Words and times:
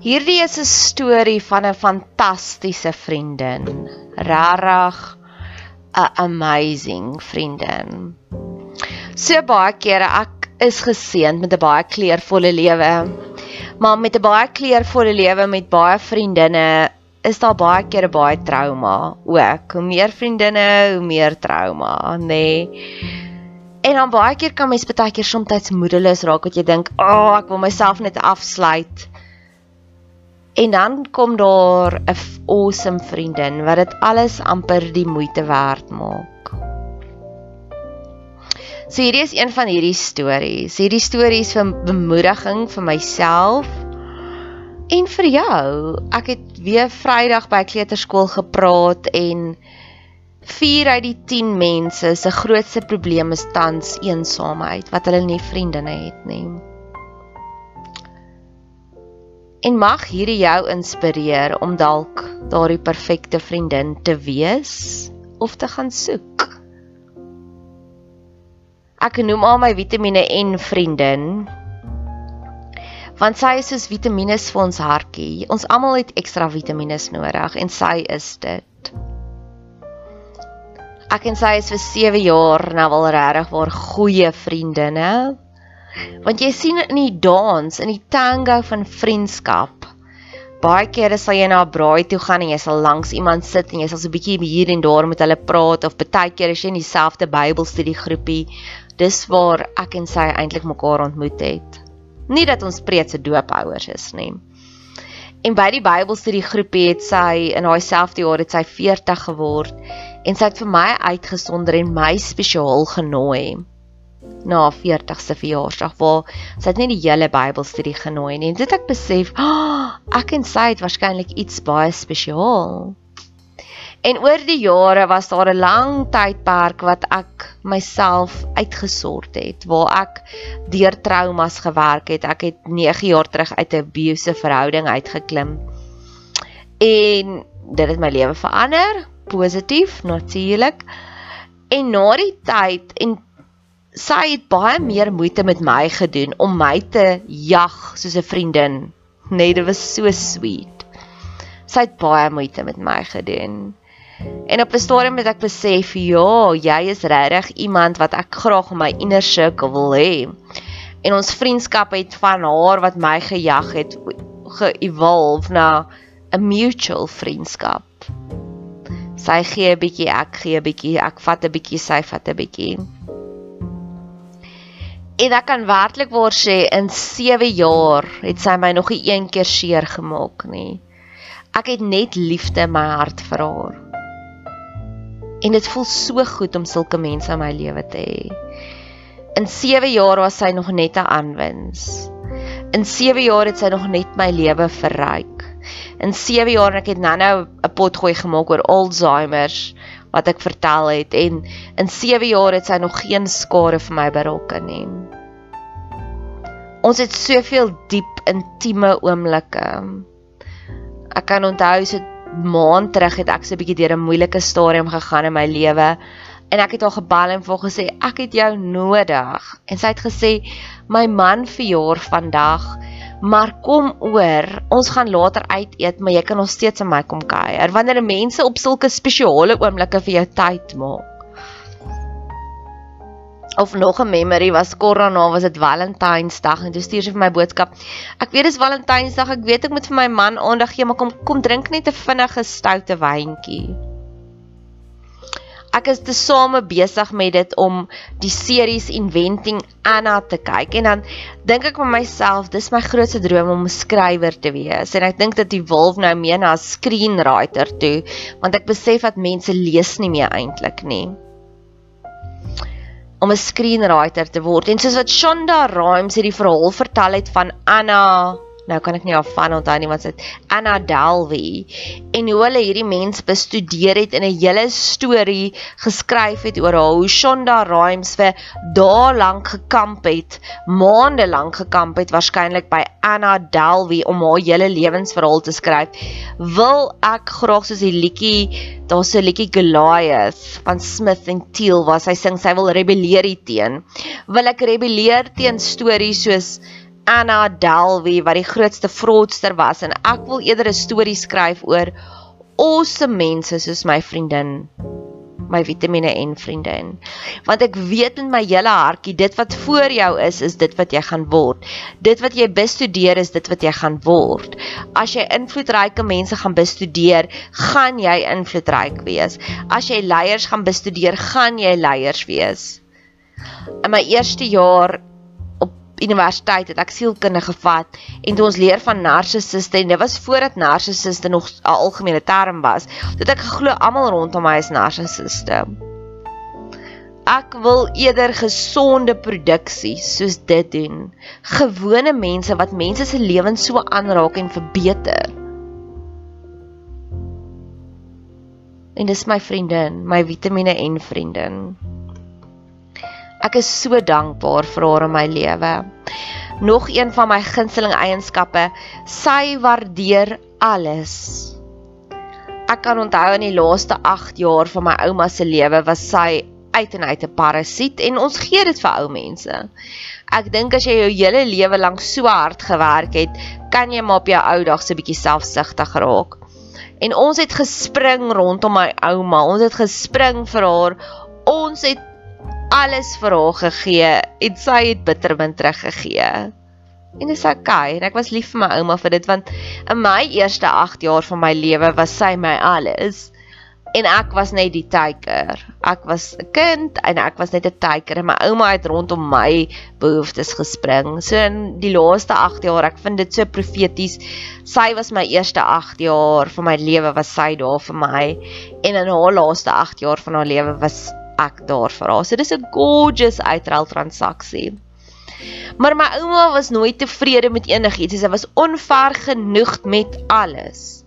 Hierdie 0.00 0.40
is 0.40 0.56
'n 0.56 0.64
storie 0.64 1.42
van 1.44 1.66
'n 1.68 1.74
fantastiese 1.76 2.92
vriendin. 2.92 3.64
Rarig 4.16 5.18
'n 5.92 6.08
amazing 6.24 7.20
vriendin. 7.22 8.16
So 9.14 9.42
baie 9.42 9.74
kere 9.76 10.08
ek 10.22 10.48
is 10.68 10.80
geseënd 10.88 11.40
met 11.40 11.52
'n 11.52 11.60
baie 11.66 11.84
kleurvolle 11.84 12.52
lewe. 12.52 12.92
Maar 13.78 13.98
met 13.98 14.16
'n 14.16 14.22
baie 14.22 14.48
kleurvolle 14.48 15.12
lewe 15.12 15.46
met 15.46 15.68
baie 15.68 15.98
vriendinne 15.98 16.88
is 17.22 17.38
daar 17.38 17.54
baie 17.54 17.84
kere 17.84 18.08
baie 18.08 18.42
trauma 18.42 19.16
ook. 19.24 19.72
Hoe 19.72 19.82
meer 19.82 20.08
vriendinne, 20.08 20.94
hoe 20.96 21.04
meer 21.04 21.38
trauma, 21.38 22.16
nê? 22.16 22.26
Nee. 22.26 22.68
En 23.82 23.94
dan 23.94 24.10
baie 24.10 24.36
keer 24.36 24.54
kan 24.54 24.68
mens 24.68 24.84
baie 24.84 25.10
keer 25.10 25.24
soms 25.24 25.70
moedeloos 25.70 26.22
raak 26.22 26.44
wat 26.44 26.54
jy 26.54 26.62
dink, 26.62 26.88
"Ag, 26.96 27.16
oh, 27.16 27.36
ek 27.36 27.48
wil 27.48 27.58
myself 27.58 28.00
net 28.00 28.16
afsluit." 28.16 29.08
En 30.54 30.70
dan 30.70 31.06
kom 31.10 31.36
daar 31.36 32.00
'n 32.00 32.16
awesome 32.46 32.98
vriendin 32.98 33.64
wat 33.64 33.76
dit 33.76 33.94
alles 34.00 34.40
amper 34.40 34.92
die 34.92 35.06
moeite 35.06 35.44
werd 35.44 35.90
maak. 35.90 36.50
So 38.88 39.02
hierdie 39.02 39.22
is 39.22 39.32
een 39.38 39.52
van 39.54 39.68
hierdie 39.70 39.94
stories. 39.94 40.76
Hierdie 40.76 41.00
stories 41.00 41.52
van 41.52 41.84
bemoediging 41.84 42.64
vir 42.70 42.82
myself 42.82 43.68
en 44.90 45.06
vir 45.06 45.28
jou. 45.30 45.98
Ek 46.10 46.26
het 46.26 46.58
weer 46.58 46.90
Vrydag 46.90 47.46
by 47.52 47.62
kleuterskool 47.64 48.26
gepraat 48.26 49.06
en 49.14 49.54
4 50.40 50.90
uit 50.96 51.02
die 51.04 51.16
10 51.26 51.52
mense 51.60 52.14
se 52.16 52.30
grootste 52.34 52.80
probleem 52.80 53.30
is 53.36 53.46
tans 53.54 53.94
eensaamheid, 54.02 54.90
wat 54.90 55.06
hulle 55.06 55.22
nie 55.22 55.38
vriendinne 55.50 55.94
het 56.08 56.26
nie. 56.26 56.69
En 59.60 59.76
mag 59.76 60.06
hierdie 60.08 60.38
jou 60.40 60.68
inspireer 60.72 61.52
om 61.60 61.74
dalk 61.76 62.22
daardie 62.48 62.80
perfekte 62.80 63.36
vriendin 63.44 63.92
te 64.02 64.14
wees 64.16 65.10
of 65.38 65.56
te 65.60 65.68
gaan 65.68 65.90
soek. 65.92 66.46
Ek 69.04 69.20
noem 69.24 69.44
haar 69.44 69.60
my 69.60 69.70
Vitamiene 69.76 70.22
N 70.32 70.56
vriendin. 70.60 71.26
Want 73.20 73.36
sy 73.36 73.58
is 73.60 73.68
soos 73.68 73.84
vitamiene 73.92 74.38
vir 74.40 74.62
ons 74.62 74.80
hartjie. 74.80 75.44
Ons 75.52 75.68
almal 75.68 75.98
het 75.98 76.14
ekstra 76.16 76.48
vitamiene 76.48 76.96
nodig 77.12 77.56
en 77.60 77.68
sy 77.68 77.98
is 78.08 78.30
dit. 78.40 78.92
Ek 81.12 81.28
en 81.28 81.36
sy 81.36 81.56
is 81.60 81.68
vir 81.68 81.82
7 81.84 82.24
jaar 82.24 82.64
nou 82.80 82.88
al 82.96 83.08
regtig 83.12 83.52
waar 83.52 83.76
goeie 83.76 84.32
vriendinne. 84.32 85.36
Want 86.24 86.42
jy 86.42 86.50
sien 86.54 86.78
in 86.82 86.98
die 86.98 87.18
dans, 87.18 87.80
in 87.82 87.90
die 87.90 88.02
tango 88.12 88.60
van 88.66 88.84
vriendskap. 88.86 89.88
Baie 90.60 90.90
kere 90.92 91.16
sal 91.18 91.38
jy 91.38 91.46
na 91.48 91.62
'n 91.64 91.72
braai 91.72 92.04
toe 92.04 92.18
gaan 92.20 92.42
en 92.44 92.50
jy 92.52 92.58
sal 92.60 92.82
langs 92.84 93.14
iemand 93.16 93.44
sit 93.44 93.72
en 93.72 93.80
jy 93.80 93.88
sal 93.88 93.98
so 93.98 94.08
'n 94.08 94.14
bietjie 94.16 94.36
hier 94.38 94.68
en 94.70 94.82
daar 94.84 95.06
met 95.08 95.22
hulle 95.24 95.36
praat 95.36 95.84
of 95.84 95.96
baie 95.96 96.30
keer 96.30 96.50
as 96.50 96.62
jy 96.62 96.68
in 96.68 96.78
dieselfde 96.78 97.26
Bybelstudie 97.26 97.96
groepie, 97.96 98.46
dis 98.98 99.26
waar 99.32 99.66
ek 99.76 99.96
en 99.96 100.06
sy 100.06 100.26
eintlik 100.28 100.64
mekaar 100.64 101.06
ontmoet 101.08 101.40
het. 101.40 101.80
Nie 102.28 102.44
dat 102.46 102.62
ons 102.62 102.80
preetse 102.80 103.18
doophouers 103.18 103.88
is 103.88 104.12
nie. 104.12 104.34
En 105.42 105.54
by 105.54 105.70
die 105.70 105.80
Bybelstudie 105.80 106.44
groepie 106.44 106.88
het 106.88 107.02
sy 107.02 107.56
in 107.56 107.64
haar 107.64 107.80
selfde 107.80 108.20
jaar 108.22 108.38
het 108.38 108.50
sy 108.52 108.62
40 108.62 109.24
geword 109.24 109.74
en 110.24 110.36
sy 110.36 110.44
het 110.44 110.58
vir 110.60 110.68
my 110.68 110.88
uitgesonder 111.00 111.74
en 111.74 111.94
my 111.94 112.16
spesiaal 112.18 112.84
genooi 112.84 113.64
na 114.44 114.70
40ste 114.72 115.36
verjaarsdag 115.36 115.94
waar 115.98 116.24
sy 116.58 116.70
het 116.70 116.80
net 116.80 116.92
die 116.94 117.02
hele 117.02 117.28
Bybelstudie 117.32 117.94
genooi 117.94 118.38
en 118.38 118.54
dit 118.54 118.72
ek 118.72 118.88
besef, 118.88 119.34
oh, 119.38 119.92
ek 120.20 120.32
en 120.38 120.44
sy 120.44 120.72
het 120.72 120.82
waarskynlik 120.84 121.36
iets 121.38 121.60
baie 121.66 121.92
spesiaal. 121.92 122.94
En 124.00 124.16
oor 124.24 124.40
die 124.48 124.62
jare 124.62 125.04
was 125.06 125.28
daar 125.28 125.50
'n 125.52 125.60
lang 125.60 126.06
tydperk 126.10 126.80
wat 126.80 127.04
ek 127.12 127.44
myself 127.62 128.44
uitgesort 128.56 129.34
het, 129.34 129.64
waar 129.68 129.92
ek 130.00 130.22
deur 130.72 131.00
traumas 131.00 131.58
gewerk 131.60 132.08
het. 132.08 132.24
Ek 132.24 132.40
het 132.40 132.56
9 132.64 133.08
jaar 133.08 133.28
terug 133.28 133.52
uit 133.56 133.72
'n 133.74 133.84
abusive 133.84 134.40
verhouding 134.40 134.88
uitgeklim. 134.88 135.60
En 136.80 137.44
dit 137.76 137.88
het 137.88 137.98
my 137.98 138.08
lewe 138.08 138.34
verander, 138.34 139.06
positief 139.28 140.02
natuurlik. 140.02 140.84
En 141.68 141.90
na 141.90 142.16
die 142.16 142.38
tyd 142.42 142.92
en 142.94 143.18
sy 143.92 144.36
het 144.36 144.46
baie 144.48 144.78
meer 144.78 145.10
moeite 145.12 145.42
met 145.42 145.60
my 145.60 145.88
gedoen 145.90 146.34
om 146.38 146.56
my 146.56 146.80
te 146.80 147.20
jag 147.26 147.74
soos 147.96 148.16
'n 148.16 148.22
vriendin. 148.22 148.92
Nee, 149.30 149.54
dit 149.54 149.64
was 149.66 149.94
so 149.94 150.10
sweet. 150.10 150.86
Sy 151.66 151.80
het 151.80 151.96
baie 151.96 152.30
moeite 152.30 152.62
met 152.62 152.76
my 152.76 153.04
gedoen. 153.04 153.74
En 154.46 154.60
op 154.60 154.72
'n 154.72 154.78
stadium 154.78 155.16
het 155.16 155.26
ek 155.26 155.38
besef, 155.38 155.94
ja, 155.94 156.52
jy 156.54 156.88
is 156.88 157.02
regtig 157.02 157.50
iemand 157.56 157.96
wat 157.96 158.12
ek 158.12 158.34
graag 158.34 158.70
in 158.70 158.76
my 158.76 158.94
inner 158.98 159.22
circle 159.22 159.70
wil 159.70 159.94
hê. 159.94 160.28
En 161.02 161.14
ons 161.14 161.34
vriendskap 161.34 161.90
het 161.90 162.14
van 162.14 162.42
haar 162.42 162.80
wat 162.80 162.96
my 162.96 163.20
gejag 163.20 163.72
het 163.72 163.98
ge-evolve 164.44 165.52
na 165.52 165.86
'n 166.32 166.46
mutual 166.46 167.06
vriendskap. 167.06 167.82
Sy 169.16 169.42
gee 169.42 169.74
'n 169.74 169.78
bietjie, 169.78 170.08
ek 170.08 170.36
gee 170.36 170.56
'n 170.56 170.62
bietjie, 170.62 170.98
ek 170.98 171.20
vat 171.20 171.44
'n 171.44 171.50
bietjie, 171.50 171.78
sy 171.78 172.02
vat 172.02 172.28
'n 172.28 172.36
bietjie. 172.36 172.78
En 175.20 175.34
ek 175.36 175.50
kan 175.50 175.66
werklik 175.68 176.08
waar 176.16 176.32
sê 176.32 176.62
in 176.72 176.86
7 176.88 177.50
jaar 177.52 178.06
het 178.22 178.38
sy 178.40 178.54
my 178.56 178.70
nog 178.72 178.88
nie 178.88 179.02
een 179.04 179.26
keer 179.28 179.44
seer 179.44 179.84
gemaak 179.84 180.46
nie. 180.48 180.80
Ek 181.52 181.68
het 181.68 181.82
net 181.84 182.16
liefde 182.16 182.64
in 182.64 182.72
my 182.72 182.86
hart 182.94 183.20
vir 183.28 183.44
haar. 183.44 183.76
En 185.44 185.52
dit 185.56 185.68
voel 185.74 185.84
so 185.84 186.24
goed 186.24 186.56
om 186.56 186.64
sulke 186.64 186.96
mense 186.96 187.32
in 187.34 187.42
my 187.42 187.50
lewe 187.52 187.84
te 187.92 188.00
hê. 188.00 188.32
In 189.36 189.48
7 189.48 189.92
jaar 189.92 190.24
was 190.24 190.40
sy 190.40 190.54
nog 190.56 190.72
net 190.72 190.96
'n 190.96 191.04
aanwins. 191.04 192.08
In 192.72 192.84
7 192.84 193.22
jaar 193.22 193.46
het 193.46 193.58
sy 193.58 193.68
nog 193.68 193.88
net 193.92 194.16
my 194.16 194.30
lewe 194.30 194.68
verryk. 194.68 195.44
In 196.00 196.14
7 196.14 196.52
jaar 196.52 196.80
ek 196.80 196.86
het 196.94 196.98
nou-nou 196.98 197.44
'n 197.44 197.74
potgooi 197.74 198.14
gemaak 198.14 198.50
oor 198.50 198.62
Alzheimer's 198.62 199.74
wat 200.12 200.28
ek 200.28 200.40
vertel 200.42 200.90
het 200.90 201.14
en 201.14 201.42
in 201.76 201.88
7 201.88 202.26
jaar 202.28 202.56
het 202.56 202.66
sy 202.66 202.78
nog 202.82 203.00
geen 203.00 203.26
skade 203.26 203.78
vir 203.78 203.96
my 203.96 204.08
berokken 204.10 204.66
nie. 204.66 204.86
Ons 206.82 206.98
het 206.98 207.12
soveel 207.12 207.74
diep 207.92 208.22
intieme 208.30 208.94
oomblikke. 209.04 209.66
Ek 211.14 211.26
kan 211.28 211.44
onthou 211.44 211.84
so 211.84 212.00
maand 212.30 212.92
terug 212.94 213.16
het 213.18 213.28
ek 213.28 213.44
so 213.44 213.54
'n 213.54 213.60
bietjie 213.60 213.76
deur 213.76 213.92
'n 213.96 214.06
moeilike 214.06 214.40
stadium 214.40 214.88
gegaan 214.88 215.24
in 215.24 215.32
my 215.32 215.46
lewe 215.46 215.98
en 216.50 216.58
ek 216.58 216.72
het 216.72 216.82
haar 216.82 216.96
gebel 216.98 217.30
en 217.34 217.42
vir 217.42 217.54
haar 217.54 217.64
gesê 217.70 217.84
ek 218.00 218.16
het 218.18 218.32
jou 218.32 218.56
nodig 218.56 219.42
en 219.66 219.78
sy 219.78 219.86
het 219.86 220.00
gesê 220.00 220.32
my 220.88 221.06
man 221.06 221.46
verjaar 221.46 221.98
vandag 221.98 222.64
maar 223.20 223.52
kom 223.60 223.92
oor 224.00 224.48
ons 224.68 224.90
gaan 224.90 225.10
later 225.10 225.44
uit 225.46 225.74
eet 225.78 226.00
maar 226.00 226.12
jy 226.12 226.22
kan 226.22 226.40
nog 226.40 226.50
steeds 226.50 226.80
aan 226.80 226.88
my 226.88 227.02
kom 227.02 227.20
kuier 227.20 227.72
wanneer 227.72 228.02
mense 228.04 228.44
op 228.44 228.58
sulke 228.58 228.88
spesiale 228.88 229.58
oomblikke 229.60 230.00
vir 230.00 230.14
jou 230.20 230.26
tyd 230.42 230.76
maak 230.80 231.10
of 233.60 233.74
nog 233.74 234.00
'n 234.00 234.10
memory 234.10 234.50
was 234.52 234.76
korona 234.76 235.30
was 235.30 235.42
dit 235.42 235.58
Valentynsdag 235.58 236.64
en 236.64 236.72
toe 236.72 236.82
stuur 236.82 237.02
sy 237.02 237.10
vir 237.10 237.20
my 237.20 237.30
boodskap. 237.30 237.68
Ek 238.18 238.30
weet 238.32 238.44
dis 238.44 238.56
Valentynsdag, 238.56 239.28
ek 239.36 239.44
weet 239.44 239.64
ek 239.64 239.70
moet 239.70 239.86
vir 239.86 239.96
my 239.96 240.08
man 240.08 240.38
aandag 240.38 240.74
gee, 240.74 240.84
maar 240.84 240.96
kom 240.96 241.12
kom 241.24 241.42
drink 241.42 241.70
net 241.70 241.88
'n 241.88 241.92
vinnige 241.92 242.42
stoute 242.44 242.96
wyntjie. 242.96 243.76
Ek 245.80 245.86
is 245.88 246.02
te 246.04 246.12
same 246.12 246.60
besig 246.68 247.08
met 247.16 247.32
dit 247.32 247.54
om 247.56 247.86
die 248.20 248.32
series 248.32 248.90
Inventing 248.92 249.62
Anna 249.88 250.18
te 250.20 250.36
kyk 250.36 250.74
en 250.76 250.88
dan 250.88 251.04
dink 251.48 251.64
ek 251.70 251.80
vir 251.80 251.88
myself, 251.88 252.50
dis 252.52 252.68
my 252.74 252.82
grootste 252.84 253.22
droom 253.24 253.48
om 253.54 253.64
'n 253.64 253.72
skrywer 253.72 254.36
te 254.36 254.52
wees 254.52 254.92
en 254.94 255.06
ek 255.08 255.16
dink 255.22 255.38
dat 255.40 255.48
die 255.48 255.62
wolf 255.72 255.96
nou 255.96 256.12
meer 256.20 256.38
na 256.42 256.52
'n 256.52 256.60
screenwriter 256.60 257.72
toe, 257.80 258.04
want 258.42 258.60
ek 258.60 258.68
besef 258.68 259.08
dat 259.08 259.16
mense 259.16 259.56
lees 259.56 259.96
nie 260.04 260.12
meer 260.12 260.28
eintlik 260.28 260.84
nie 260.84 261.08
om 263.20 263.32
'n 263.32 263.36
screenwriter 263.36 264.28
te 264.28 264.40
word. 264.42 264.68
En 264.68 264.78
soos 264.78 265.00
wat 265.00 265.08
Shonda 265.08 265.66
Rhimes 265.66 266.14
hierdie 266.14 266.36
verhaal 266.36 266.70
vertel 266.70 267.12
het 267.12 267.28
van 267.32 267.52
Anna 267.64 268.36
nou 268.70 268.80
kan 268.84 268.98
ek 268.98 269.06
nie 269.08 269.16
af 269.18 269.30
van 269.36 269.56
onthou 269.58 269.78
nie 269.82 269.90
wat 269.90 270.06
dit 270.08 270.26
Anna 270.48 270.78
Delvey 270.78 271.64
en 272.16 272.30
hoe 272.30 272.40
hulle 272.44 272.62
hierdie 272.64 272.86
mens 272.86 273.24
bestudeer 273.26 273.98
het 273.98 274.14
in 274.14 274.24
'n 274.24 274.38
hele 274.40 274.66
storie 274.70 275.52
geskryf 275.84 276.46
het 276.48 276.60
oor 276.62 276.78
hoe 276.78 277.08
Shonda 277.08 277.62
Rhimes 277.68 278.14
vir 278.16 278.34
dae 278.76 279.12
lank 279.16 279.48
gekamp 279.54 280.04
het, 280.04 280.38
maande 280.66 281.26
lank 281.26 281.56
gekamp 281.62 281.98
het 282.00 282.10
waarskynlik 282.14 282.68
by 282.70 282.82
Anna 283.06 283.38
Delvey 283.38 284.02
om 284.04 284.22
haar 284.24 284.42
hele 284.44 284.68
lewensverhaal 284.68 285.40
te 285.40 285.52
skryf. 285.52 285.88
Wil 286.38 286.90
ek 287.06 287.32
graag 287.40 287.66
soos 287.68 287.82
die 287.84 287.92
liedjie, 287.92 288.48
daar's 288.90 289.14
'n 289.14 289.24
liedjie 289.24 289.50
Goliath 289.52 290.60
van 290.64 290.80
Smith 290.80 291.28
en 291.28 291.42
Teal 291.52 291.84
waar 291.84 292.00
sy 292.00 292.14
sing 292.14 292.38
sy 292.38 292.54
wil 292.54 292.70
rebelleer 292.70 293.26
teen. 293.44 293.82
Wil 294.26 294.46
ek 294.46 294.60
rebelleer 294.60 295.32
teen 295.36 295.58
stories 295.58 296.24
soos 296.24 296.60
Anna 297.04 297.48
Delvey 297.48 298.22
wat 298.22 298.38
die 298.38 298.46
grootste 298.46 298.88
fraudster 298.88 299.56
was 299.56 299.82
en 299.82 299.92
ek 300.04 300.26
wil 300.26 300.40
eerder 300.40 300.68
'n 300.68 300.82
storie 300.84 301.16
skryf 301.16 301.64
oor 301.64 301.92
awesome 302.58 303.16
mense 303.16 303.58
soos 303.58 303.84
my 303.84 304.00
vriendin 304.00 304.68
my 305.50 305.64
Vitamiene 305.66 306.12
en 306.14 306.36
vriendin. 306.38 306.94
Want 307.48 307.64
ek 307.66 307.76
weet 307.90 308.20
in 308.22 308.30
my 308.32 308.42
hele 308.46 308.70
hartjie 308.70 309.16
dit 309.18 309.34
wat 309.38 309.54
voor 309.64 309.92
jou 309.92 310.10
is 310.22 310.40
is 310.46 310.56
dit 310.60 310.74
wat 310.78 310.94
jy 310.94 311.02
gaan 311.04 311.26
word. 311.32 311.66
Dit 312.06 312.22
wat 312.24 312.36
jy 312.38 312.46
bestudeer 312.54 313.18
is 313.20 313.34
dit 313.34 313.50
wat 313.50 313.66
jy 313.66 313.72
gaan 313.74 313.98
word. 314.06 314.56
As 314.94 315.16
jy 315.16 315.26
invloedryke 315.26 316.06
mense 316.06 316.38
gaan 316.38 316.56
bestudeer 316.56 317.28
gaan 317.72 317.98
jy 318.02 318.20
invloedryk 318.30 319.02
wees. 319.08 319.40
As 319.68 319.90
jy 319.90 320.00
leiers 320.06 320.48
gaan 320.50 320.64
bestudeer 320.66 321.18
gaan 321.18 321.58
jy 321.58 321.74
leiers 321.76 322.24
wees. 322.30 322.66
In 323.82 323.90
my 323.90 324.02
eerste 324.06 324.46
jaar 324.46 325.00
universiteit 326.00 326.68
het 326.72 326.78
ek 326.80 326.90
sielkunde 326.94 327.40
gevat 327.44 328.00
en 328.20 328.34
toe 328.34 328.46
ons 328.46 328.58
leer 328.60 328.80
van 328.80 329.02
narcissiste 329.04 329.78
en 329.80 329.92
dit 329.92 330.00
was 330.00 330.18
voordat 330.24 330.56
narcissiste 330.56 331.28
nog 331.28 331.48
'n 331.48 331.76
algemene 331.76 332.22
term 332.22 332.60
was. 332.60 332.88
Dit 333.16 333.28
ek 333.28 333.38
geglo 333.38 333.70
almal 333.70 334.10
rondom 334.10 334.42
my 334.42 334.56
is 334.58 334.70
narcissiste. 334.70 335.66
Ek 337.30 337.54
wil 337.62 337.88
eerder 337.94 338.32
gesonde 338.34 339.14
produksie 339.14 339.96
soos 339.96 340.38
dit 340.46 340.72
doen. 340.72 341.12
Gewone 341.42 342.12
mense 342.12 342.56
wat 342.56 342.72
mense 342.72 343.04
se 343.04 343.18
lewens 343.18 343.64
so 343.64 343.78
aanraak 343.78 344.36
en 344.36 344.50
verbeter. 344.50 345.28
En 348.94 349.06
dis 349.06 349.24
my 349.26 349.38
vriendin, 349.40 350.06
my 350.06 350.24
Vitamiene 350.24 350.74
en 350.74 351.00
vriendin. 351.00 351.76
Ek 353.40 353.56
is 353.56 353.68
so 353.68 353.96
dankbaar 354.04 354.66
vir 354.68 354.84
haar 354.84 355.06
in 355.06 355.12
my 355.14 355.24
lewe. 355.32 355.72
Nog 356.60 356.90
een 356.92 357.08
van 357.16 357.30
my 357.30 357.38
gunsteling 357.40 357.94
eienskappe, 357.96 358.66
sy 359.08 359.56
waardeer 359.62 360.34
alles. 360.60 361.14
Ek 362.68 362.82
kan 362.84 363.00
onthou 363.00 363.30
in 363.38 363.46
die 363.46 363.54
laaste 363.56 363.96
8 364.04 364.36
jaar 364.42 364.68
van 364.68 364.90
my 364.90 364.96
ouma 365.06 365.28
se 365.32 365.46
lewe 365.48 365.80
was 365.86 366.02
sy 366.10 366.42
uit 366.76 366.92
en 366.94 367.04
uit 367.08 367.24
'n 367.24 367.34
parasiet 367.34 368.00
en 368.00 368.18
ons 368.18 368.36
gee 368.38 368.64
dit 368.64 368.80
vir 368.80 368.90
ou 368.90 369.08
mense. 369.08 369.56
Ek 370.30 370.52
dink 370.52 370.74
as 370.74 370.84
jy 370.84 370.98
jou 371.00 371.10
hele 371.10 371.44
lewe 371.48 371.78
lank 371.78 372.00
so 372.00 372.28
hard 372.28 372.62
gewerk 372.62 373.14
het, 373.14 373.40
kan 373.72 373.90
jy 373.90 374.02
maar 374.02 374.20
op 374.20 374.28
jou 374.28 374.42
ou 374.52 374.64
dag 374.64 374.84
'n 374.84 374.96
bietjie 375.00 375.16
selfsugtig 375.16 375.94
raak. 375.94 376.36
En 377.00 377.16
ons 377.16 377.38
het 377.40 377.52
gespring 377.52 378.32
rondom 378.32 378.72
my 378.72 378.92
ouma. 379.02 379.44
Ons 379.44 379.62
het 379.62 379.74
gespring 379.74 380.46
vir 380.46 380.62
haar. 380.62 380.96
Ons 381.46 381.82
het 381.82 382.09
alles 382.70 383.16
vir 383.18 383.34
haar 383.34 383.56
gegee 383.58 384.10
en 384.46 384.56
sy 384.58 384.80
het 384.92 385.02
bittermin 385.06 385.54
teruggegee. 385.58 386.30
En 387.18 387.26
dit 387.26 387.34
is 387.34 387.44
okay 387.48 387.96
en 387.96 388.06
ek 388.06 388.14
was 388.14 388.30
lief 388.30 388.52
vir 388.54 388.62
my 388.62 388.70
ouma 388.78 388.96
vir 389.00 389.16
dit 389.16 389.26
want 389.26 389.50
in 389.90 389.98
my 389.98 390.22
eerste 390.38 390.70
8 390.70 391.02
jaar 391.02 391.26
van 391.26 391.42
my 391.42 391.50
lewe 391.58 391.90
was 391.98 392.14
sy 392.14 392.36
my 392.38 392.54
alles. 392.62 393.28
En 393.90 394.06
ek 394.06 394.30
was 394.38 394.52
net 394.54 394.70
die 394.70 394.84
teiker. 394.86 395.58
Ek 395.82 396.04
was 396.06 396.36
'n 396.38 396.46
kind 396.54 396.98
en 397.02 397.18
ek 397.18 397.42
was 397.42 397.50
net 397.50 397.66
'n 397.66 397.74
teiker 397.82 398.22
en 398.22 398.26
my 398.30 398.36
ouma 398.46 398.70
het 398.70 398.86
rondom 398.86 399.28
my 399.28 399.66
behoeftes 399.98 400.54
gespring. 400.54 401.18
So 401.20 401.34
in 401.34 401.80
die 401.80 401.90
laaste 401.90 402.34
8 402.34 402.62
jaar, 402.62 402.84
ek 402.84 402.98
vind 402.98 403.18
dit 403.18 403.34
so 403.34 403.44
profeties. 403.46 404.20
Sy 404.62 404.94
was 404.94 405.10
my 405.10 405.26
eerste 405.26 405.60
8 405.60 405.98
jaar 405.98 406.46
van 406.46 406.64
my 406.64 406.76
lewe 406.76 407.12
was 407.14 407.34
sy 407.34 407.56
daar 407.56 407.80
vir 407.80 407.96
my 407.96 408.38
en 408.84 408.94
in 408.94 409.08
haar 409.08 409.32
laaste 409.32 409.70
8 409.70 409.98
jaar 410.00 410.18
van 410.18 410.34
haar 410.34 410.46
lewe 410.46 410.78
was 410.78 411.10
ek 411.40 411.64
daar 411.68 411.92
vir 411.94 412.12
haar. 412.12 412.24
So 412.24 412.36
dis 412.36 412.52
'n 412.52 412.66
gorgeous 412.72 413.40
uitruil 413.40 413.86
transaksie. 413.86 414.78
Maar 415.78 415.96
my 415.96 416.08
ouma 416.20 416.52
was 416.52 416.70
nooit 416.70 416.98
tevrede 416.98 417.50
met 417.50 417.66
enigiets. 417.66 418.20
Sy 418.20 418.28
was 418.28 418.46
onvergenoegd 418.54 419.84
met 419.84 420.18
alles. 420.28 421.04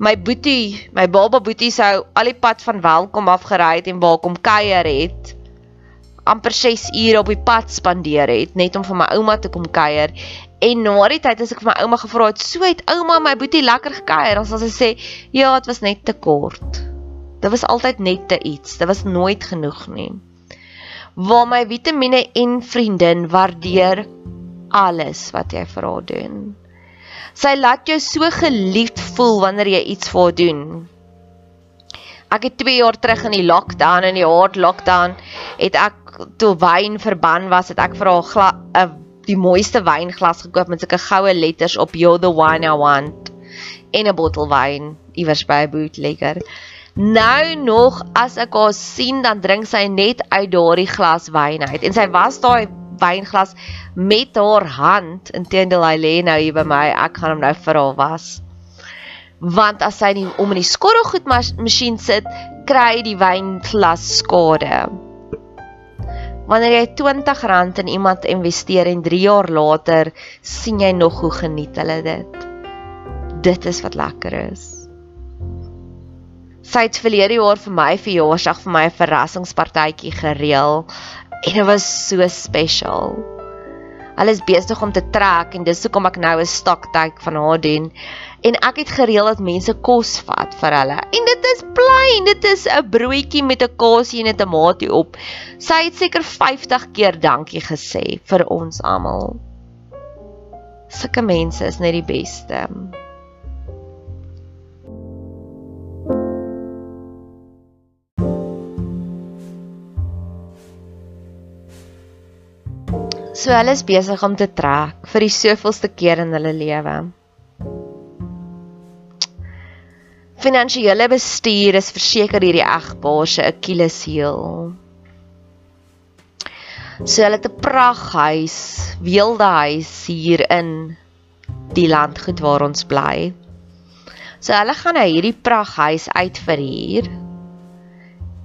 my 0.00 0.16
boetie, 0.16 0.88
my 0.96 1.04
baba 1.12 1.40
boetie 1.44 1.68
sou 1.70 2.06
al 2.16 2.24
die 2.24 2.34
pad 2.34 2.62
van 2.64 2.80
Welkom 2.80 3.28
af 3.28 3.42
gery 3.42 3.74
het 3.76 3.86
en 3.86 4.00
waar 4.00 4.18
kom 4.18 4.40
kuier 4.40 4.86
het. 4.86 5.36
amper 6.30 6.52
6 6.52 6.90
ure 6.94 7.18
op 7.18 7.30
die 7.32 7.38
pad 7.38 7.72
spandeer 7.72 8.30
het 8.30 8.54
net 8.58 8.76
om 8.78 8.84
vir 8.86 8.98
my 9.02 9.08
ouma 9.16 9.36
te 9.40 9.50
kom 9.52 9.64
kuier. 9.66 10.12
En 10.60 10.84
na 10.84 11.08
die 11.08 11.20
tyd 11.24 11.40
as 11.40 11.54
ek 11.54 11.62
vir 11.62 11.70
my 11.72 11.76
ouma 11.82 11.96
gevra 11.96 12.28
het, 12.30 12.38
"So 12.44 12.62
het 12.62 12.82
ouma 12.86 13.18
my 13.18 13.34
boetie 13.36 13.62
lekker 13.62 13.92
gekuier?" 14.00 14.34
Dan 14.34 14.46
sal 14.46 14.58
sy 14.58 14.70
sê, 14.70 14.88
"Ja, 15.32 15.54
dit 15.58 15.66
was 15.66 15.80
net 15.80 16.04
te 16.04 16.12
kort." 16.12 16.89
Dit 17.40 17.50
was 17.50 17.66
altyd 17.66 17.98
net 17.98 18.28
te 18.28 18.38
iets. 18.38 18.76
Dit 18.76 18.86
was 18.86 19.02
nooit 19.04 19.44
genoeg 19.44 19.86
nie. 19.88 20.12
Waar 21.14 21.48
my 21.48 21.64
vitamiene 21.66 22.26
en 22.32 22.60
vriendin 22.62 23.28
waardeer 23.28 24.06
alles 24.68 25.30
wat 25.34 25.52
jy 25.52 25.64
vir 25.66 25.86
haar 25.88 26.06
doen. 26.06 26.38
Sy 27.34 27.54
laat 27.58 27.88
jou 27.88 27.98
so 28.02 28.28
geliefd 28.34 29.00
voel 29.16 29.40
wanneer 29.40 29.70
jy 29.72 29.82
iets 29.94 30.10
vir 30.12 30.22
haar 30.22 30.36
doen. 30.38 30.64
Ek 32.30 32.46
het 32.46 32.58
2 32.62 32.76
jaar 32.76 32.98
terug 32.98 33.24
in 33.26 33.34
die 33.34 33.46
lockdown 33.46 34.06
in 34.06 34.18
die 34.20 34.26
hard 34.26 34.56
lockdown 34.56 35.16
het 35.58 35.74
ek 35.74 35.96
toe 36.38 36.52
wyn 36.60 36.98
verban 37.02 37.48
was, 37.50 37.72
het 37.72 37.80
ek 37.82 37.96
vir 37.98 38.10
haar 38.12 38.54
'n 38.54 38.76
uh, 38.78 38.90
die 39.26 39.36
mooiste 39.36 39.82
wynglas 39.86 40.42
gekoop 40.46 40.68
met 40.68 40.80
sulke 40.82 40.98
goue 40.98 41.34
letters 41.34 41.76
op 41.76 41.94
you're 41.94 42.18
the 42.18 42.30
wine 42.30 42.66
I 42.66 42.76
want 42.76 43.30
en 43.92 44.06
'n 44.06 44.14
bottel 44.14 44.48
wyn 44.48 44.96
iewers 45.14 45.44
by 45.46 45.66
'n 45.66 45.70
bootlegger. 45.70 46.42
Nou 46.94 47.54
nog 47.54 48.02
as 48.18 48.36
ek 48.40 48.54
haar 48.58 48.74
sien 48.74 49.22
dan 49.22 49.40
drink 49.40 49.68
sy 49.70 49.86
net 49.86 50.24
uit 50.28 50.50
daardie 50.50 50.88
glas 50.90 51.30
wyn 51.30 51.62
uit 51.62 51.84
en 51.86 51.94
sy 51.94 52.06
was 52.10 52.40
daai 52.42 52.66
wynglas 53.00 53.54
met 53.94 54.36
haar 54.36 54.66
hand. 54.66 55.30
Inteendeel 55.36 55.84
hy 55.86 55.96
lê 55.98 56.14
nou 56.26 56.38
hier 56.40 56.56
by 56.56 56.66
my. 56.68 56.86
Ek 56.92 57.20
gaan 57.20 57.36
hom 57.36 57.44
nou 57.44 57.52
vir 57.54 57.80
haar 57.80 57.98
was. 57.98 58.30
Want 59.40 59.84
as 59.86 60.00
sy 60.02 60.12
nie 60.18 60.26
om 60.42 60.50
in 60.52 60.60
die 60.60 60.66
skorrelgoed 60.66 61.30
masjien 61.30 61.96
sit, 61.98 62.26
kry 62.68 63.00
die 63.06 63.16
wynglas 63.20 64.04
skade. 64.20 64.82
Wanneer 66.50 66.74
jy 66.74 66.84
R20 66.98 67.80
in 67.84 67.88
iemand 67.94 68.26
investeer 68.26 68.90
en 68.90 69.04
3 69.06 69.22
jaar 69.22 69.48
later 69.48 70.10
sien 70.42 70.82
jy 70.82 70.90
nog 70.92 71.22
hoe 71.22 71.30
geniet 71.30 71.78
hulle 71.78 72.00
dit. 72.02 72.44
Dit 73.40 73.64
is 73.70 73.80
wat 73.86 73.94
lekker 73.94 74.34
is. 74.50 74.79
Sy 76.70 76.84
het 76.86 77.00
verlede 77.02 77.34
jaar 77.34 77.58
vir 77.58 77.72
my 77.74 77.92
verjaarsdag 77.98 78.60
vir 78.62 78.72
my 78.76 78.82
'n 78.86 78.94
verrassingspartytjie 78.94 80.12
gereël 80.14 80.84
en 81.48 81.54
dit 81.56 81.66
was 81.66 81.86
so 82.08 82.28
special. 82.30 83.16
Hulle 84.20 84.34
is 84.36 84.44
besig 84.46 84.82
om 84.82 84.92
te 84.92 85.02
trek 85.16 85.56
en 85.56 85.64
dis 85.66 85.82
hoekom 85.82 86.06
ek 86.06 86.20
nou 86.22 86.36
'n 86.38 86.46
stoktyd 86.46 87.18
van 87.24 87.40
haar 87.42 87.60
doen. 87.60 87.90
En 88.46 88.54
ek 88.70 88.78
het 88.84 88.94
gereël 89.00 89.32
dat 89.32 89.42
mense 89.42 89.74
kos 89.74 90.20
vat 90.28 90.54
vir 90.62 90.78
hulle. 90.78 91.00
En 91.18 91.28
dit 91.32 91.50
is 91.54 91.66
plain, 91.74 92.24
dit 92.24 92.44
is 92.44 92.66
'n 92.66 92.88
broodjie 92.90 93.42
met 93.42 93.62
'n 93.62 93.76
kaasie 93.76 94.22
en 94.22 94.30
'n 94.30 94.36
tamatie 94.36 94.92
op. 94.92 95.16
Sy 95.58 95.82
het 95.84 95.96
seker 95.96 96.22
50 96.22 96.90
keer 96.92 97.20
dankie 97.20 97.60
gesê 97.60 98.20
vir 98.22 98.46
ons 98.46 98.82
almal. 98.82 99.40
Sulke 100.88 101.22
mense 101.22 101.64
is 101.64 101.78
net 101.78 101.92
die 101.92 102.06
beste. 102.06 102.68
So 113.30 113.54
hulle 113.54 113.76
is 113.76 113.84
besig 113.86 114.22
om 114.26 114.34
te 114.34 114.48
trek 114.50 115.06
vir 115.12 115.22
die 115.22 115.30
soveelste 115.30 115.88
keer 115.94 116.18
in 116.24 116.32
hulle 116.34 116.50
lewe. 116.50 116.94
Finansiële 120.40 121.06
bestuur 121.12 121.78
is 121.78 121.92
verseker 121.94 122.42
hierdie 122.42 122.64
egpaar 122.64 123.30
se 123.30 123.46
Achilleshiel. 123.46 124.42
So 127.04 127.22
hulle 127.22 127.38
het 127.38 127.46
'n 127.46 127.60
praghuis, 127.62 128.58
weelde 129.00 129.50
huis 129.62 129.92
hier 130.06 130.42
in 130.50 130.96
die 131.74 131.88
landgoed 131.88 132.40
waar 132.40 132.66
ons 132.66 132.84
bly. 132.84 133.32
So 134.40 134.52
hulle 134.58 134.74
gaan 134.74 134.98
nou 134.98 135.06
hierdie 135.06 135.36
praghuis 135.38 136.08
uitverhuur 136.08 137.29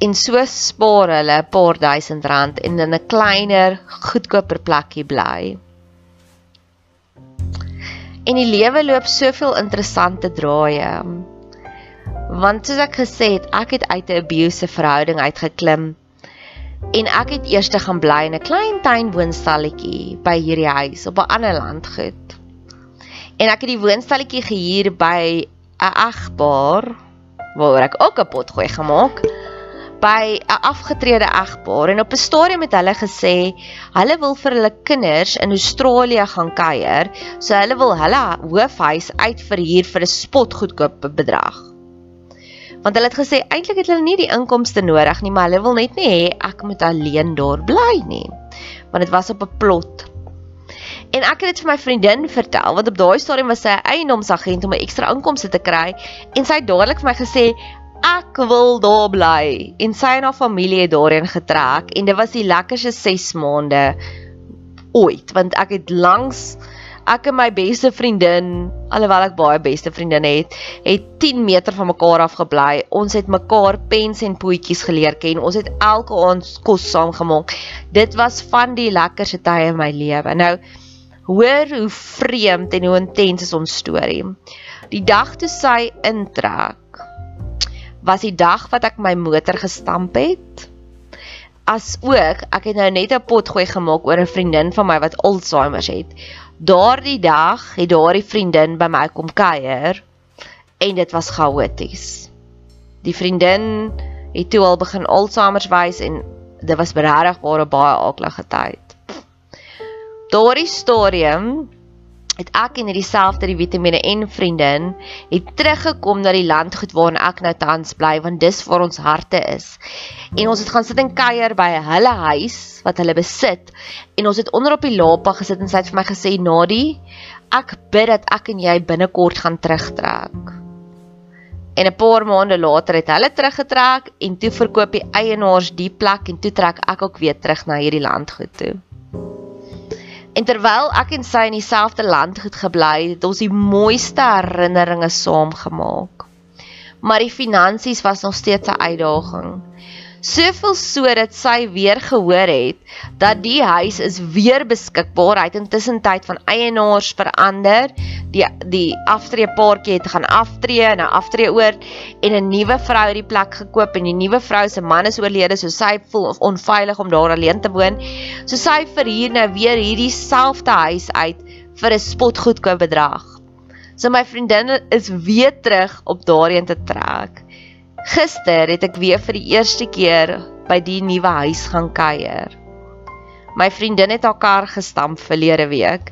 en 0.04 0.14
so 0.14 0.42
spaar 0.46 1.10
hulle 1.18 1.38
'n 1.42 1.50
paar 1.50 1.78
duisend 1.80 2.26
rand 2.26 2.60
en 2.60 2.80
in 2.80 2.94
'n 2.94 3.08
kleiner, 3.08 3.80
goedkoper 3.88 4.60
plekkie 4.60 5.06
bly. 5.06 5.58
En 8.26 8.36
die 8.36 8.50
lewe 8.58 8.84
loop 8.84 9.06
soveel 9.06 9.56
interessante 9.58 10.32
draaie. 10.32 11.04
Want 12.30 12.66
soos 12.66 12.78
ek 12.78 12.96
gesê 12.96 13.34
het, 13.34 13.46
ek 13.54 13.72
het 13.72 13.88
uit 13.88 14.10
'n 14.10 14.18
abusive 14.24 14.68
verhouding 14.68 15.20
uitgeklim 15.20 15.96
en 16.92 17.06
ek 17.08 17.30
het 17.30 17.46
eers 17.46 17.70
te 17.70 17.80
gaan 17.80 18.00
bly 18.00 18.26
in 18.26 18.36
'n 18.36 18.40
klein 18.40 18.82
tuinwoonstalletjie 18.82 20.18
by 20.24 20.38
hierdie 20.40 20.68
huis 20.68 21.08
op 21.08 21.20
'n 21.20 21.32
ander 21.36 21.54
landgoed. 21.54 22.36
En 23.38 23.48
ek 23.48 23.62
het 23.62 23.70
die 23.70 23.80
woonstalletjie 23.80 24.42
gehuur 24.42 24.96
by 24.98 25.48
'n 25.80 25.94
egpaar 26.10 26.96
waaroor 27.56 27.82
ek 27.82 28.04
ook 28.04 28.20
'n 28.20 28.28
pot 28.28 28.52
gooi 28.52 28.68
gemaak 28.68 29.22
het 29.22 29.45
by 30.02 30.40
'n 30.40 30.62
afgetrede 30.62 31.26
egpaar 31.26 31.90
en 31.90 32.00
op 32.00 32.12
'n 32.14 32.24
stadium 32.28 32.62
het 32.62 32.74
hulle 32.78 32.94
gesê 32.94 33.54
hulle 33.94 34.18
wil 34.20 34.36
vir 34.36 34.52
hulle 34.52 34.74
kinders 34.84 35.36
in 35.38 35.50
Australië 35.50 36.26
gaan 36.26 36.54
kuier, 36.54 37.10
so 37.40 37.54
hulle 37.54 37.78
wil 37.78 37.96
hulle 37.98 38.24
hoofhuis 38.50 39.12
uitverhuur 39.18 39.86
vir 39.94 40.02
'n 40.02 40.16
spotgoedkoop 40.16 41.00
bedrag. 41.16 41.62
Want 42.84 42.96
hulle 42.96 43.10
het 43.10 43.20
gesê 43.20 43.38
eintlik 43.50 43.78
het 43.78 43.88
hulle 43.88 44.02
nie 44.02 44.18
die 44.18 44.34
inkomste 44.34 44.82
nodig 44.82 45.22
nie, 45.22 45.32
maar 45.32 45.50
hulle 45.50 45.62
wil 45.62 45.74
net 45.74 45.96
nie 45.96 46.10
hê 46.10 46.34
ek 46.40 46.64
moet 46.64 46.82
alleen 46.82 47.36
daar 47.36 47.64
bly 47.64 48.04
nie. 48.08 48.30
Want 48.92 49.04
dit 49.04 49.10
was 49.10 49.30
op 49.30 49.42
'n 49.42 49.58
plot. 49.58 50.06
En 51.12 51.24
ek 51.24 51.42
het 51.42 51.56
dit 51.56 51.60
vir 51.60 51.72
my 51.72 51.78
vriendin 51.78 52.30
vertel 52.30 52.76
want 52.76 52.88
op 52.88 52.98
daai 52.98 53.20
stadium 53.20 53.48
was 53.48 53.62
sy 53.62 53.70
'n 53.70 53.86
eiendomsagent 53.94 54.64
om 54.64 54.74
'n 54.74 54.84
ekstra 54.86 55.12
inkomste 55.14 55.50
te 55.50 55.60
kry 55.60 55.96
en 56.34 56.46
sy 56.46 56.54
het 56.54 56.68
dadelik 56.68 57.00
vir 57.00 57.10
my 57.10 57.14
gesê 57.14 57.46
ek 58.04 58.38
wil 58.50 58.80
daar 58.84 59.10
bly. 59.10 59.74
En 59.80 59.94
sy 59.94 60.18
en 60.20 60.28
haar 60.28 60.38
familie 60.38 60.82
het 60.86 60.92
daarheen 60.92 61.28
getrek 61.28 61.96
en 61.96 62.06
dit 62.06 62.18
was 62.18 62.36
die 62.36 62.46
lekkerste 62.48 62.92
6 62.92 63.34
maande 63.40 63.84
ooit 64.96 65.32
want 65.36 65.56
ek 65.60 65.76
het 65.76 65.92
langs 65.92 66.56
ek 67.06 67.28
en 67.30 67.36
my 67.38 67.50
beste 67.54 67.92
vriendin 67.94 68.48
alhoewel 68.96 69.28
ek 69.28 69.36
baie 69.38 69.60
beste 69.62 69.92
vriendinne 69.94 70.32
het 70.40 70.56
het 70.88 71.10
10 71.22 71.44
meter 71.46 71.76
van 71.76 71.92
mekaar 71.92 72.24
af 72.26 72.38
gebly 72.40 72.82
ons 73.02 73.14
het 73.18 73.30
mekaar 73.30 73.78
pens 73.92 74.24
en 74.26 74.38
poetjies 74.40 74.86
geleer 74.88 75.20
ken. 75.22 75.42
Ons 75.42 75.60
het 75.60 75.70
elke 75.84 76.18
aand 76.30 76.48
kos 76.66 76.88
saam 76.92 77.14
gemaak 77.14 77.54
dit 77.94 78.18
was 78.18 78.42
van 78.50 78.74
die 78.80 78.90
lekkerste 78.94 79.42
tye 79.46 79.70
in 79.74 79.80
my 79.80 79.92
lewe. 79.94 80.34
Nou 80.36 80.56
hoor 81.26 81.70
hoe 81.74 81.90
vreemd 81.90 82.74
en 82.78 82.86
hoe 82.86 82.98
intens 83.00 83.46
is 83.48 83.54
ons 83.58 83.78
storie. 83.82 84.24
Die 84.90 85.04
dag 85.04 85.36
toe 85.42 85.50
sy 85.50 85.92
intrek 86.06 86.78
was 88.06 88.22
die 88.22 88.36
dag 88.38 88.68
wat 88.70 88.86
ek 88.86 89.00
my 89.02 89.16
motor 89.18 89.58
gestamp 89.58 90.18
het. 90.20 90.68
As 91.66 91.96
ook, 92.06 92.44
ek 92.54 92.68
het 92.70 92.78
nou 92.78 92.90
net 92.94 93.12
'n 93.12 93.26
pot 93.26 93.50
gooi 93.50 93.66
gemaak 93.66 94.06
oor 94.06 94.22
'n 94.22 94.30
vriendin 94.30 94.74
van 94.74 94.86
my 94.86 95.00
wat 95.00 95.18
Alzheimer 95.18 95.82
het. 95.82 96.14
Daardie 96.58 97.20
dag 97.20 97.76
het 97.76 97.90
daardie 97.90 98.24
vriendin 98.24 98.78
by 98.78 98.88
my 98.88 99.08
kom 99.10 99.34
kuier 99.34 100.04
en 100.78 100.96
dit 100.96 101.12
was 101.12 101.30
chaoties. 101.30 102.30
Die 103.02 103.16
vriendin 103.16 103.92
het 104.34 104.50
toe 104.50 104.64
al 104.64 104.78
begin 104.78 105.06
Alzheimer 105.06 105.66
wys 105.70 106.00
en 106.00 106.24
dit 106.62 106.78
was 106.78 106.94
regtig 106.94 107.40
baie 107.70 107.96
aaklige 107.98 108.44
tyd. 108.48 108.86
Daardie 110.30 110.68
stadium 110.68 111.70
het 112.40 112.50
ek 112.58 112.80
en 112.82 112.90
hierdie 112.90 113.06
selfde 113.06 113.48
die 113.48 113.58
vitamiene 113.60 114.02
en 114.12 114.26
vriendin 114.32 114.90
het 115.32 115.52
teruggekom 115.60 116.24
na 116.24 116.34
die 116.36 116.46
landgoed 116.48 116.96
waarin 116.96 117.20
ek 117.22 117.42
nou 117.46 117.54
tans 117.60 117.96
bly 118.00 118.18
want 118.26 118.42
dis 118.44 118.62
waar 118.68 118.84
ons 118.86 119.00
harte 119.04 119.40
is. 119.54 119.70
En 120.36 120.50
ons 120.52 120.60
het 120.60 120.72
gaan 120.72 120.88
sit 120.88 121.00
en 121.00 121.14
kuier 121.16 121.56
by 121.56 121.70
hulle 121.86 122.14
huis 122.26 122.58
wat 122.86 123.00
hulle 123.02 123.16
besit 123.18 123.72
en 124.20 124.28
ons 124.32 124.42
het 124.42 124.52
onder 124.58 124.76
op 124.76 124.84
die 124.86 124.96
lapa 124.98 125.36
gesit 125.40 125.64
en 125.64 125.72
sy 125.72 125.82
het 125.82 125.92
vir 125.92 126.00
my 126.02 126.06
gesê 126.08 126.36
Nadie, 126.42 127.00
ek 127.56 127.78
bid 127.92 128.12
dat 128.12 128.28
ek 128.36 128.52
en 128.54 128.62
jy 128.62 128.80
binnekort 128.84 129.40
gaan 129.46 129.58
terugtrek. 129.62 130.56
En 131.76 131.88
'n 131.88 131.96
paar 131.96 132.24
maande 132.26 132.58
later 132.58 132.96
het 132.96 133.12
hulle 133.12 133.32
teruggetrek 133.34 134.12
en 134.20 134.38
toe 134.38 134.52
verkoop 134.52 134.92
die 134.92 135.08
eienaars 135.12 135.72
die 135.76 135.90
plek 135.90 136.30
en 136.30 136.40
toe 136.40 136.52
trek 136.52 136.80
ek 136.88 137.02
ook 137.02 137.18
weer 137.18 137.40
terug 137.40 137.66
na 137.68 137.80
hierdie 137.80 138.04
landgoed 138.04 138.54
toe. 138.58 138.76
En 140.36 140.44
terwyl 140.44 140.90
ek 141.00 141.14
en 141.16 141.24
sy 141.24 141.46
in 141.48 141.56
dieselfde 141.56 142.04
land 142.04 142.42
het 142.44 142.58
gebly, 142.60 143.14
het 143.14 143.24
ons 143.24 143.40
die 143.40 143.52
mooiste 143.52 144.24
herinneringe 144.24 145.08
saam 145.10 145.54
gemaak. 145.56 146.26
Maar 147.00 147.24
die 147.24 147.32
finansies 147.32 148.02
was 148.04 148.26
nog 148.26 148.36
steeds 148.36 148.68
'n 148.68 148.82
uitdaging. 148.82 149.62
Soveel 150.26 150.74
so 150.74 151.06
dat 151.20 151.36
sy 151.38 151.68
weer 151.70 152.00
gehoor 152.02 152.50
het 152.50 152.78
dat 153.22 153.44
die 153.44 153.60
huis 153.62 154.00
is 154.02 154.16
weer 154.34 154.64
beskikbaar. 154.66 155.38
Hy 155.38 155.52
het 155.52 155.58
intussen 155.60 156.00
tyd 156.02 156.26
van 156.26 156.40
eienaars 156.50 157.12
verander. 157.20 157.94
Die 158.34 158.48
die 158.74 158.96
aftree 159.12 159.46
paartjie 159.60 160.00
het 160.00 160.10
gaan 160.10 160.26
aftree 160.26 160.88
en 160.88 161.04
'n 161.04 161.14
aftree 161.20 161.52
oor 161.54 161.78
en 162.26 162.34
'n 162.34 162.50
nuwe 162.50 162.80
vrou 162.88 163.06
het 163.06 163.20
die 163.22 163.30
plek 163.36 163.54
gekoop 163.62 163.96
en 163.96 164.10
die 164.10 164.18
nuwe 164.18 164.40
vrou 164.40 164.66
se 164.70 164.82
man 164.82 165.06
is 165.06 165.20
oorlede, 165.20 165.58
so 165.58 165.70
sy 165.70 166.00
voel 166.10 166.34
onveilig 166.40 167.00
om 167.00 167.10
daar 167.10 167.38
alleen 167.38 167.62
te 167.62 167.70
woon. 167.70 168.02
So 168.46 168.56
sy 168.56 168.88
verhuur 168.96 169.32
nou 169.32 169.48
weer 169.54 169.78
hierdie 169.78 170.10
selfde 170.10 170.72
huis 170.72 171.12
uit 171.12 171.38
vir 171.76 171.94
'n 171.94 172.00
spotgoedkoop 172.00 172.80
bedrag. 172.80 173.24
So 173.96 174.10
my 174.10 174.26
vriendin 174.26 174.80
is 174.90 175.08
weer 175.10 175.62
terug 175.62 176.02
op 176.04 176.26
daarheen 176.26 176.66
te 176.66 176.84
trek. 176.84 177.45
Gister 178.06 178.70
het 178.70 178.84
ek 178.86 179.00
weer 179.02 179.22
vir 179.22 179.38
die 179.40 179.56
eerste 179.56 179.88
keer 179.90 180.36
by 180.70 180.78
die 180.86 181.02
nuwe 181.06 181.32
huis 181.42 181.66
gaan 181.72 181.90
kuier. 181.98 182.54
My 183.58 183.70
vriendin 183.74 184.14
het 184.14 184.26
haar 184.28 184.38
kar 184.42 184.70
gestamp 184.70 185.22
verlede 185.22 185.68
week 185.72 186.12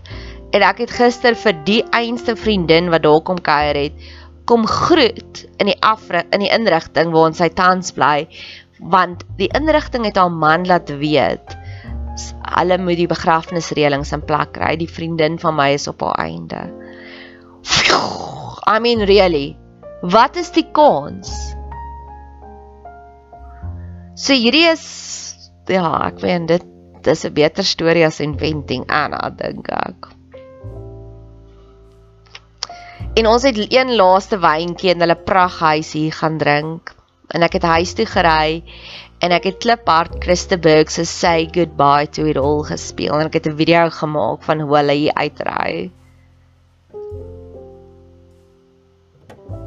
en 0.53 0.65
ek 0.65 0.83
het 0.85 0.93
gister 0.93 1.37
vir 1.37 1.57
die 1.67 1.81
einste 1.93 2.35
vriendin 2.37 2.89
wat 2.93 3.05
daar 3.05 3.21
kom 3.25 3.39
kuier 3.41 3.77
het, 3.77 4.05
kom 4.49 4.65
groet 4.69 5.43
in 5.61 5.69
die 5.71 5.79
afre 5.85 6.23
in 6.35 6.43
die 6.43 6.51
inrigting 6.53 7.13
waar 7.13 7.31
ons 7.31 7.41
hy 7.41 7.49
tans 7.53 7.93
bly, 7.95 8.27
want 8.79 9.23
die 9.39 9.49
inrigting 9.55 10.05
het 10.09 10.17
haar 10.19 10.33
man 10.33 10.67
laat 10.69 10.89
weet 10.99 11.57
hulle 12.53 12.77
moet 12.77 12.99
die 12.99 13.09
begrafnisreëlings 13.09 14.13
in 14.15 14.23
plek 14.27 14.53
kry. 14.57 14.75
Die 14.77 14.89
vriendin 14.89 15.39
van 15.41 15.57
my 15.57 15.71
is 15.77 15.87
op 15.89 16.03
haar 16.05 16.19
einde. 16.25 16.61
I 18.69 18.79
mean 18.79 19.05
really. 19.09 19.55
Wat 20.01 20.35
is 20.39 20.51
die 20.51 20.65
kans? 20.75 21.31
So 24.23 24.31
hierdie 24.31 24.69
is 24.71 24.83
ja, 25.67 25.87
ek 26.07 26.21
weet 26.23 26.45
dit 26.47 26.67
dis 27.03 27.25
'n 27.27 27.33
beter 27.35 27.65
storie 27.67 28.05
as 28.07 28.21
inventing 28.23 28.85
Anna 28.87 29.27
dink 29.41 29.67
ek. 29.67 30.07
En 33.19 33.27
ons 33.27 33.43
het 33.43 33.59
een 33.59 33.91
laaste 33.99 34.39
wyntjie 34.45 34.93
in 34.93 35.03
hulle 35.03 35.17
praghuis 35.27 35.91
hier 35.97 36.15
gaan 36.21 36.37
drink 36.39 36.93
en 37.35 37.43
ek 37.43 37.59
het 37.59 37.67
huis 37.73 37.91
toe 37.99 38.07
gery 38.13 38.63
en 39.19 39.35
ek 39.35 39.49
het 39.49 39.59
kliphard 39.65 40.15
Christa 40.23 40.55
Burg 40.55 40.91
se 40.95 41.03
Say 41.03 41.49
Goodbye 41.51 42.07
to 42.15 42.23
It 42.31 42.39
All 42.39 42.63
gespeel 42.71 43.19
en 43.19 43.27
ek 43.27 43.41
het 43.41 43.51
'n 43.51 43.59
video 43.59 43.89
gemaak 43.89 44.47
van 44.47 44.63
hoe 44.63 44.77
hulle 44.77 44.95
hier 45.01 45.19
uitry. 45.19 45.91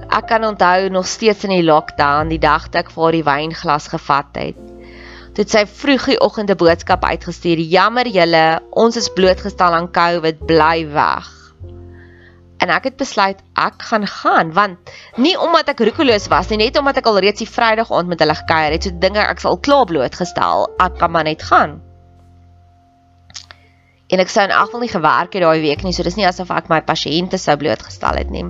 Ek 0.06 0.28
kan 0.30 0.44
onthou 0.44 0.88
nog 0.88 1.06
steeds 1.06 1.44
in 1.44 1.50
die 1.50 1.64
lockdown 1.66 2.30
die 2.30 2.38
dag 2.38 2.68
dat 2.70 2.84
ek 2.86 2.90
vir 2.94 3.16
die 3.16 3.24
wynglas 3.26 3.88
gevat 3.90 4.38
het. 4.38 4.58
Dit 5.36 5.50
sy 5.52 5.64
vroegie 5.68 6.16
oggende 6.22 6.54
boodskap 6.56 7.04
uitgestuur: 7.04 7.58
"Jammer 7.58 8.08
julle, 8.08 8.60
ons 8.70 8.96
is 8.96 9.10
blootgestel 9.12 9.74
aan 9.74 9.90
COVID, 9.90 10.46
bly 10.46 10.86
weg." 10.92 11.26
En 12.62 12.70
ek 12.72 12.84
het 12.88 12.96
besluit 12.96 13.42
ek 13.54 13.82
gaan 13.82 14.06
gaan 14.06 14.52
want 14.52 14.92
nie 15.16 15.34
omdat 15.38 15.68
ek 15.68 15.80
roekeloos 15.80 16.28
was 16.32 16.48
nie, 16.48 16.56
net 16.56 16.78
omdat 16.78 17.02
ek 17.02 17.06
al 17.06 17.18
reeds 17.20 17.42
die 17.42 17.50
Vrydag 17.50 17.90
aand 17.92 18.08
met 18.08 18.20
hulle 18.20 18.34
gekuier 18.34 18.72
het, 18.72 18.86
so 18.86 18.90
dinge 18.98 19.20
ek 19.20 19.42
sal 19.42 19.58
klaar 19.58 19.84
blootgestel, 19.84 20.70
ek 20.80 20.96
kan 20.98 21.10
maar 21.10 21.28
net 21.28 21.42
gaan. 21.42 21.82
En 24.08 24.22
ek 24.22 24.30
sou 24.30 24.44
in 24.46 24.54
elk 24.54 24.70
geval 24.70 24.86
nie 24.86 24.94
gewerk 24.94 25.34
het 25.34 25.42
daai 25.42 25.60
week 25.60 25.82
nie, 25.82 25.92
so 25.92 26.06
dis 26.06 26.16
nie 26.16 26.26
asof 26.26 26.50
ek 26.50 26.70
my 26.72 26.80
pasiënte 26.80 27.36
sou 27.42 27.58
blootgestel 27.60 28.22
het 28.22 28.30
nie 28.30 28.46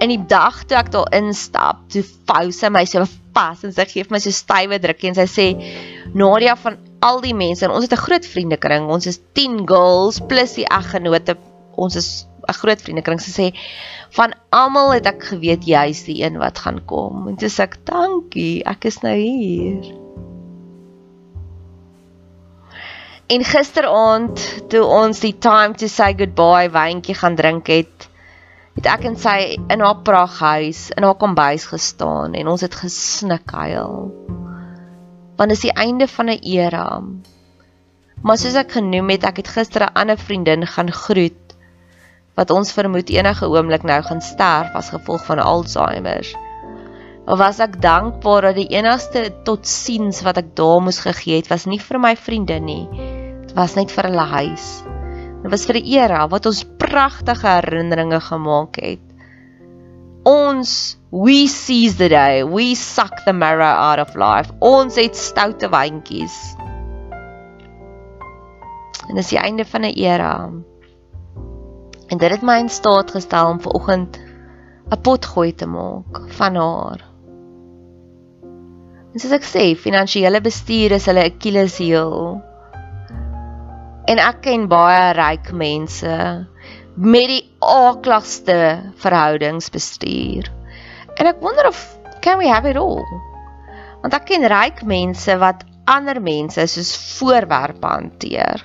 in 0.00 0.08
die 0.08 0.22
dag 0.26 0.64
toe 0.64 0.78
ek 0.80 0.92
daar 0.94 1.10
instap, 1.12 1.84
toe 1.92 2.02
vou 2.28 2.50
sy 2.56 2.70
my 2.72 2.84
so 2.88 3.04
vas 3.36 3.64
en 3.64 3.72
sy 3.72 3.84
gee 3.90 4.06
my 4.10 4.18
so 4.22 4.32
stywe 4.34 4.80
drukkie 4.82 5.12
en 5.12 5.18
sy 5.18 5.26
sê 5.30 5.46
Nadia 6.14 6.56
van 6.56 6.78
al 7.04 7.20
die 7.24 7.36
mense 7.36 7.64
en 7.64 7.74
ons 7.74 7.84
het 7.84 7.92
'n 7.92 8.04
groot 8.06 8.26
vriendekring, 8.26 8.88
ons 8.88 9.06
is 9.06 9.20
10 9.34 9.66
girls 9.68 10.20
plus 10.28 10.54
die 10.54 10.66
eggenote, 10.66 11.36
ons 11.76 11.96
is 11.96 12.26
'n 12.48 12.58
groot 12.58 12.82
vriendekring. 12.82 13.20
Sy 13.20 13.30
sê 13.30 13.46
van 14.16 14.34
almal 14.50 14.94
het 14.96 15.06
ek 15.06 15.22
geweet 15.32 15.66
jy's 15.68 16.04
die 16.08 16.22
een 16.22 16.38
wat 16.38 16.58
gaan 16.64 16.80
kom. 16.86 17.28
En 17.28 17.36
toe 17.36 17.48
sê 17.48 17.66
ek 17.68 17.78
dankie, 17.88 18.62
ek 18.66 18.84
is 18.90 19.00
nou 19.04 19.14
hier. 19.14 19.94
En 23.30 23.44
gisteraand 23.46 24.40
toe 24.72 24.82
ons 24.82 25.20
die 25.22 25.36
time 25.38 25.76
to 25.78 25.86
say 25.86 26.14
goodbye 26.18 26.70
wyntjie 26.74 27.14
gaan 27.14 27.36
drink 27.38 27.70
het, 27.70 28.09
het 28.78 28.86
ek 28.86 29.04
en 29.10 29.16
sy 29.18 29.56
in 29.72 29.82
haar 29.82 30.02
praghuis 30.06 30.88
in 30.96 31.06
haar 31.06 31.18
kombuis 31.18 31.66
gestaan 31.70 32.36
en 32.38 32.50
ons 32.52 32.62
het 32.64 32.74
gesnik 32.74 33.50
huil. 33.50 34.10
Want 35.40 35.52
dis 35.54 35.66
die 35.66 35.74
einde 35.74 36.06
van 36.08 36.30
'n 36.30 36.38
era. 36.42 37.02
Maar 38.22 38.38
soos 38.38 38.54
ek 38.54 38.72
genoem 38.72 39.10
het, 39.10 39.24
ek 39.24 39.36
het 39.36 39.48
gister 39.48 39.82
'n 39.82 39.94
ander 39.94 40.18
vriendin 40.18 40.66
gaan 40.66 40.92
groet 40.92 41.56
wat 42.34 42.50
ons 42.50 42.72
vermoed 42.72 43.10
enige 43.10 43.48
oomblik 43.48 43.82
nou 43.82 44.02
gaan 44.02 44.20
sterf 44.20 44.74
as 44.74 44.92
gevolg 44.94 45.24
van 45.24 45.38
Alzheimer. 45.38 46.24
Of 47.26 47.38
was 47.38 47.58
ek 47.58 47.80
dankbaar 47.82 48.42
dat 48.42 48.54
die 48.54 48.70
enigste 48.76 49.28
totsiens 49.44 50.22
wat 50.22 50.36
ek 50.36 50.54
daar 50.56 50.80
moes 50.80 51.00
gegee 51.04 51.36
het, 51.36 51.48
was 51.48 51.66
nie 51.66 51.80
vir 51.80 51.98
my 51.98 52.16
vriendin 52.16 52.64
nie. 52.64 52.88
Dit 53.44 53.52
was 53.54 53.74
net 53.74 53.92
vir 53.92 54.08
hulle 54.08 54.26
huis. 54.32 54.82
Dit 55.42 55.50
was 55.50 55.64
vir 55.66 55.76
'n 55.80 55.86
era 55.86 56.28
wat 56.28 56.46
ons 56.46 56.64
pragtige 56.78 57.48
herinneringe 57.48 58.20
gemaak 58.20 58.76
het. 58.76 59.06
Ons 60.24 60.98
we 61.10 61.48
seize 61.48 61.96
the 61.96 62.08
day, 62.08 62.44
we 62.44 62.74
suck 62.74 63.24
the 63.24 63.32
marrow 63.32 63.74
out 63.88 63.98
of 63.98 64.14
life. 64.14 64.52
Ons 64.60 64.94
het 64.94 65.16
stoute 65.16 65.68
wyntjies. 65.68 66.56
En 69.08 69.16
dis 69.16 69.28
die 69.32 69.38
einde 69.38 69.64
van 69.64 69.82
'n 69.82 69.96
era. 69.96 70.50
En 72.08 72.18
dit 72.18 72.30
het 72.30 72.42
my 72.42 72.58
in 72.58 72.68
staat 72.68 73.10
gestel 73.10 73.48
om 73.48 73.60
vanoggend 73.60 74.20
'n 74.90 75.00
pot 75.02 75.26
gooi 75.26 75.54
te 75.54 75.66
maak 75.66 76.20
van 76.28 76.54
haar. 76.54 77.00
En 79.12 79.18
soos 79.18 79.32
ek 79.32 79.42
sê, 79.42 79.74
finansiële 79.74 80.40
bestuur 80.40 80.92
is 80.92 81.06
hulle 81.06 81.24
Achilleshiel. 81.24 82.42
En 84.10 84.18
ek 84.18 84.40
ken 84.42 84.66
baie 84.70 85.10
ryk 85.14 85.52
mense 85.54 86.14
met 86.98 87.28
die 87.30 87.42
aakligste 87.62 88.56
verhoudingsbestuur. 88.98 90.48
En 91.14 91.28
ek 91.30 91.42
wonder 91.44 91.68
of 91.70 91.78
can 92.24 92.40
we 92.40 92.48
have 92.50 92.66
it 92.66 92.80
all? 92.80 93.06
Want 94.02 94.16
ek 94.16 94.26
ken 94.32 94.48
ryk 94.50 94.82
mense 94.88 95.36
wat 95.38 95.62
ander 95.90 96.18
mense 96.22 96.64
soos 96.72 96.90
voorwerpe 97.18 97.86
hanteer. 97.86 98.64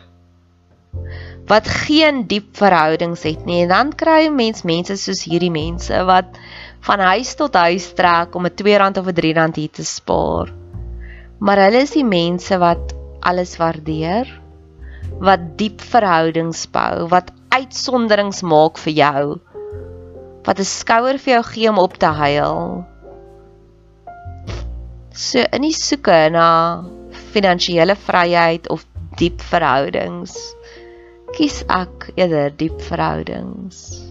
Wat 1.49 1.67
geen 1.85 2.23
diep 2.29 2.55
verhoudings 2.57 3.25
het 3.27 3.45
nie. 3.45 3.61
En 3.65 3.73
dan 3.73 3.91
kry 3.93 4.23
jy 4.23 4.31
mens 4.33 4.65
mense 4.65 4.97
soos 4.97 5.25
hierdie 5.29 5.53
mense 5.53 5.99
wat 6.09 6.39
van 6.87 7.03
huis 7.11 7.35
tot 7.37 7.53
huis 7.67 7.91
trek 7.97 8.33
om 8.33 8.47
'n 8.49 8.55
R2 8.55 8.97
of 9.01 9.07
'n 9.13 9.13
R3 9.13 9.59
hier 9.61 9.73
te 9.77 9.85
spaar. 9.85 10.49
Maar 11.39 11.67
hulle 11.67 11.85
is 11.85 11.93
die 11.93 12.07
mense 12.07 12.57
wat 12.57 12.95
alles 13.21 13.57
waardeer, 13.57 14.25
wat 15.23 15.55
diep 15.59 15.81
verhoudings 15.81 16.65
bou, 16.71 17.07
wat 17.11 17.31
uitsonderings 17.55 18.41
maak 18.43 18.77
vir 18.81 18.93
jou. 18.93 19.23
Wat 20.45 20.59
'n 20.59 20.67
skouer 20.67 21.17
vir 21.17 21.33
jou 21.35 21.43
gee 21.43 21.69
om 21.69 21.79
op 21.79 21.97
te 21.97 22.05
huil. 22.05 22.85
So 25.15 25.39
in 25.39 25.61
die 25.61 25.73
soeke 25.73 26.29
na 26.29 26.83
finansiële 27.31 27.95
vryheid 27.95 28.69
of 28.69 28.85
diep 29.17 29.41
verhoudings, 29.41 30.35
kies 31.37 31.63
ek 31.69 32.11
eerder 32.15 32.51
diep 32.51 32.81
verhoudings. 32.81 34.04